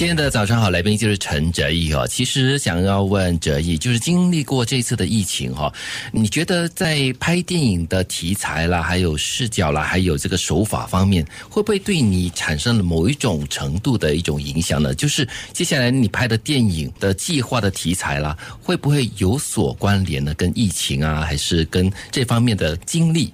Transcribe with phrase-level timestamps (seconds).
[0.00, 2.06] 今天的早上好来宾就是陈哲毅哦。
[2.08, 5.70] 其实想要问哲毅，就是经历过这次的疫情哈，
[6.10, 14.94] 你觉得在拍电影的题材啦，还有视角啦，还有这个手法方面，会不会对你产生了某一种程度的一种影响呢？
[14.94, 20.32] 就是接下来你拍的电影的计划的题材啦，会不会有所关联呢？
[20.32, 23.30] 跟疫情啊，还是跟这方面的经历？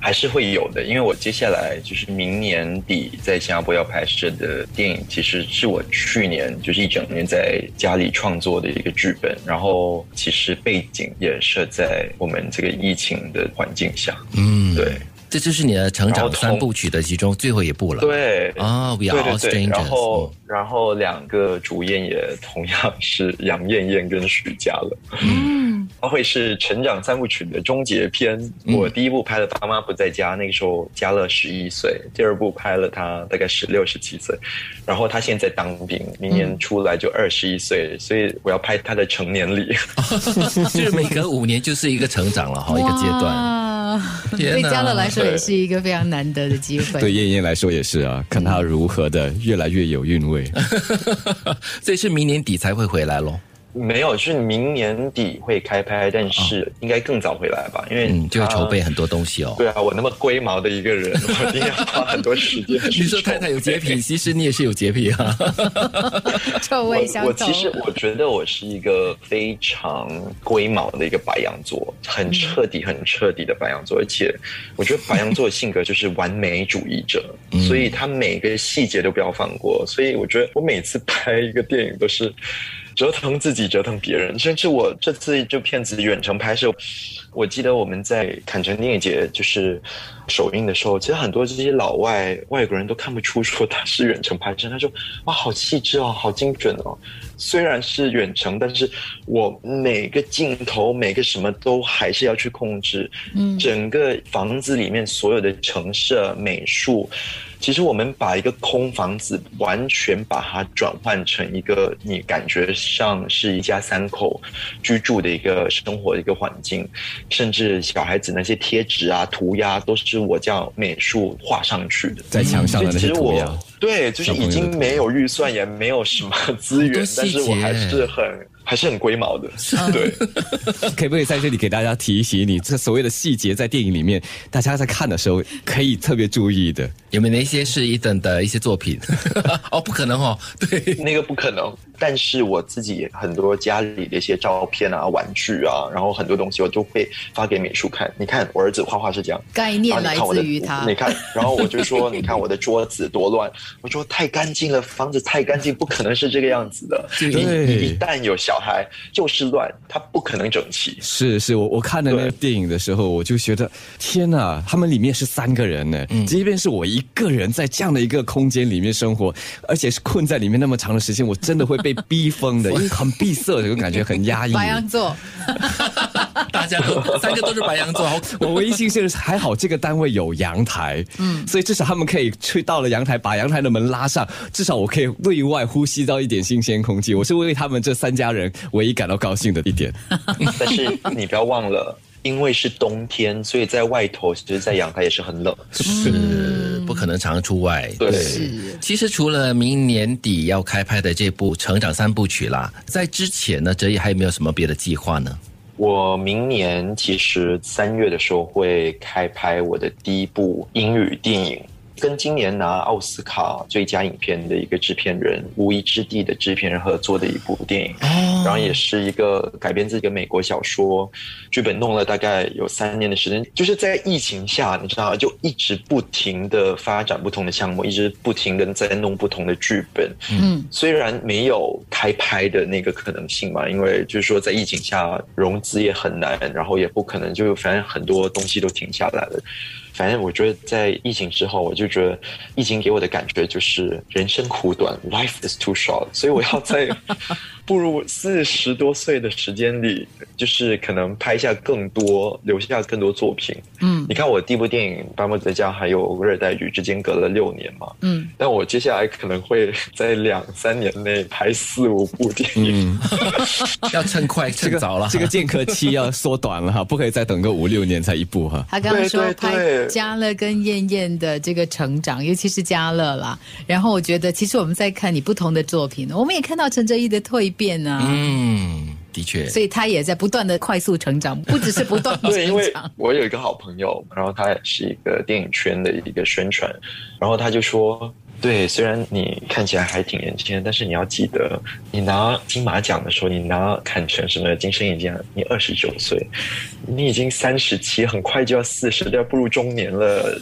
[0.00, 14.92] 还是会有的，因为我接下来就是明年底在新加坡要拍摄的电影，其实是我去年就是一整年在家里创作的一个剧本，然后其实背景也设在我们这个疫情的环境下，嗯，对。
[15.30, 18.00] 这就是你的成长三部曲的其中最后一部了。
[18.00, 19.68] 对啊，We Are All Strangers。
[19.68, 24.98] 然后，然后两个主演也同样是杨艳艳跟徐佳了。
[25.20, 25.67] 嗯，
[26.00, 28.38] 它会是成长三部曲的终结篇。
[28.66, 34.36] 我第一部拍了爸妈不在家，那个时候嘉乐十一岁；第二部拍了他大概十六、十七岁，
[34.86, 39.74] 然后他现在当兵，明年出来就二十一岁，所以我要拍他的成年礼。
[40.72, 43.68] 就是每隔五年就是一个成长了哈，一个阶段。
[44.36, 47.00] 对嘉乐来说也是一个非常难得的机会。
[47.00, 50.44] 对燕燕来说也是啊，看他如何的越来越有韵味。
[51.82, 53.40] 所以是明年底才会回来喽。
[53.74, 57.86] 没有，是明年底会开拍，但是应该更早回来吧？
[57.90, 59.54] 因为就要筹备很多东西哦。
[59.58, 62.80] 对啊，我那么龟毛的一个人，我一定要花很多时间。
[62.90, 65.36] 你说太太有洁癖，其实你也是有洁癖啊。
[66.62, 67.28] 臭味相投。
[67.28, 70.10] 我其实我觉得我是一个非常
[70.42, 74.34] 龟毛的一个白羊座，很彻底、很彻底的白羊座，而且
[74.76, 77.22] 我觉得白羊座的性格就是完美主义者，
[77.68, 79.84] 所以他每个细节都不要放过。
[79.86, 82.32] 所以我觉得我每次拍一个电影都是。
[82.98, 86.68] 折腾自己，折腾别人，甚至我这次就片子远程拍摄，
[87.32, 89.80] 我记得我们在坎城电影节就是
[90.26, 94.90] 首映的时候，其实很多这些老外外国人都看不出说他是远程拍摄，他说
[95.26, 96.98] 哇，好细致哦，好精准哦。
[97.36, 98.90] 虽然是远程，但是
[99.26, 107.08] 我每个镜头每个什么都还是要去控制，嗯，整个房子里面所有的陈设美术。
[107.60, 114.40] 其实我们把一个空房子完全把它转换成一个你感觉上是一家三口
[114.82, 116.88] 居住的一个生活的一个环境，
[117.28, 123.58] 甚至小孩子那些贴纸啊、涂鸦都是我叫美术画上去的，在墙上的那些涂鸦。
[123.80, 128.24] 对，就是已经没有预算，也没有什么资源，但是我还是很。
[128.68, 129.50] 还是很龟毛的，
[129.90, 130.10] 对。
[130.94, 139.00] 可不可以在这里给大家提醒你，这所谓的细节在电影里面，大家在看的时候可以特别注意的，有没有哪些是一等的一些作品？
[139.72, 141.74] 哦，不可能哦，对，那个不可能。
[141.98, 148.10] 但是我自己很多家里的一些照片啊、玩具啊，然后很多东西我都会发给美术看。
[148.16, 150.84] 你看，我儿子画画是这样，概念来自于他。
[150.86, 153.50] 你看，然后我就说，你看我的桌子多乱，
[153.80, 157.08] 我说太干净了，房子太干净，不可能是这个样子的。
[157.20, 160.96] 你一旦有小孩，就是乱，他不可能整齐。
[161.00, 169.34] 是是，我我看的那个电影的时候，我就觉得天哪，他们里面是三个人呢，即便是我一个人在这样的一个空间里面生活，
[169.66, 171.87] 而且是困在里面那么长的时间，我真的会被。
[171.94, 174.52] 被逼疯的， 因为很闭塞，这个感觉很压抑。
[174.52, 175.16] 白羊座，
[176.52, 178.08] 大家都三个都是白羊座。
[178.40, 187.14] 我唯一庆幸是还好这个单位有阳台，嗯，所以至少他们可以去到了阳台，把阳台的门拉上，至少我可以对外呼吸到一点新鲜空气。
[187.14, 189.92] 我是为他们这三家人唯一感到高兴的一点。
[190.58, 191.98] 但是你不要忘了。
[192.22, 196.18] 因为是冬天，所以在外头，其实，在阳台也是很冷，是不
[196.98, 197.88] 可能常出外。
[197.96, 198.10] 对，
[198.80, 205.38] 其实除了明年底要开拍的这部《成长三部曲》啦，在之前呢，哲毅还有没有什么别的计划呢？
[205.76, 211.62] 我明年其实三月的时候会开拍我的第一部英语电影。
[212.00, 217.92] 跟今年拿奥斯卡最佳影片的一个制片人《无依之地》的制片人合作的一部电影，
[218.44, 221.10] 然后也是一个改编自一个美国小说，
[221.50, 230.10] 剧本弄了大概有三年的时间，就是在疫情下，你知道，就一直不停的发展不同的项目，一直不停的在弄不同的剧本。
[230.30, 239.42] 嗯，虽然没有开拍的那个可能性嘛，因为就是说在疫情下融资也很难，然后也不可能，就反正很多东西都停下来了。
[239.94, 242.16] 反正我觉得，在疫情之后，我就觉得
[242.54, 246.88] 疫情给我的感觉就是人生苦短，life is too short，所以我要在
[247.68, 253.54] 步入四十多岁的时间里，就是可能拍下更多，留下更多作品。
[253.82, 257.88] 嗯，你看我第一部电影《巴莫德家》还有《热带雨》之间隔了六年嘛。
[258.00, 262.98] 嗯，但我接下来可能会在两三年内拍四五部电影。
[263.92, 268.64] 要趁快趁早了，这个间隔期要缩短了哈，不可以再等个五六年才一部哈。
[268.70, 273.38] 他刚刚说拍嘉乐跟燕燕的这个成长，尤其是嘉乐啦。
[273.66, 278.00] 然后我觉得，其实我们在看你不同的作品，我们也看到陈哲艺的蜕变啊。
[278.06, 286.74] 嗯，的确，所以他也在不断的快速成长，不只是不断 对，因为我有一个好朋友，然后他也是一个电影圈的一个宣传，
[287.20, 288.14] 然后他就说。
[288.40, 296.24] 对，虽然你看起来还挺年轻，但是你要记得，你拿金马奖的时候，你拿坎城什么金声影奖，你二十九岁，
[296.86, 300.40] 你已经三十七，很快就要四十，要步入中年了。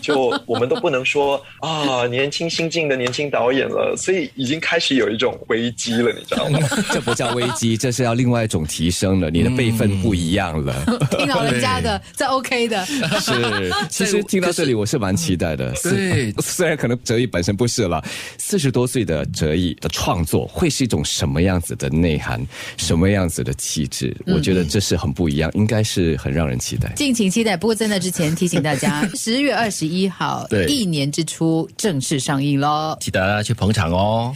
[0.00, 6.58] 就我们都不能说啊，年轻新晋的年轻导演了，所以已经开始有一种危机了，你知道吗？
[6.92, 10.74] 这不叫危机，这是要另外一种提升了，你的辈分不一样了。
[11.12, 12.86] 听老人家的，这 OK 的。
[12.86, 15.74] 是，其实听到这里我是蛮期待的。
[15.82, 17.28] 对， 虽然可能哲一。
[17.34, 18.00] 本身不是了，
[18.38, 22.40] 四十多岁的哲艺的创作会是一种什么样子的内涵，
[22.76, 24.16] 什么样子的气质？
[24.26, 26.92] 我觉得这是很不一样，应该是很让人期待。
[26.94, 27.56] 敬请期待。
[27.56, 34.32] 不过在那之前提醒大家， 十月二十一号，一年之初正式上映喽，记得去捧场哦。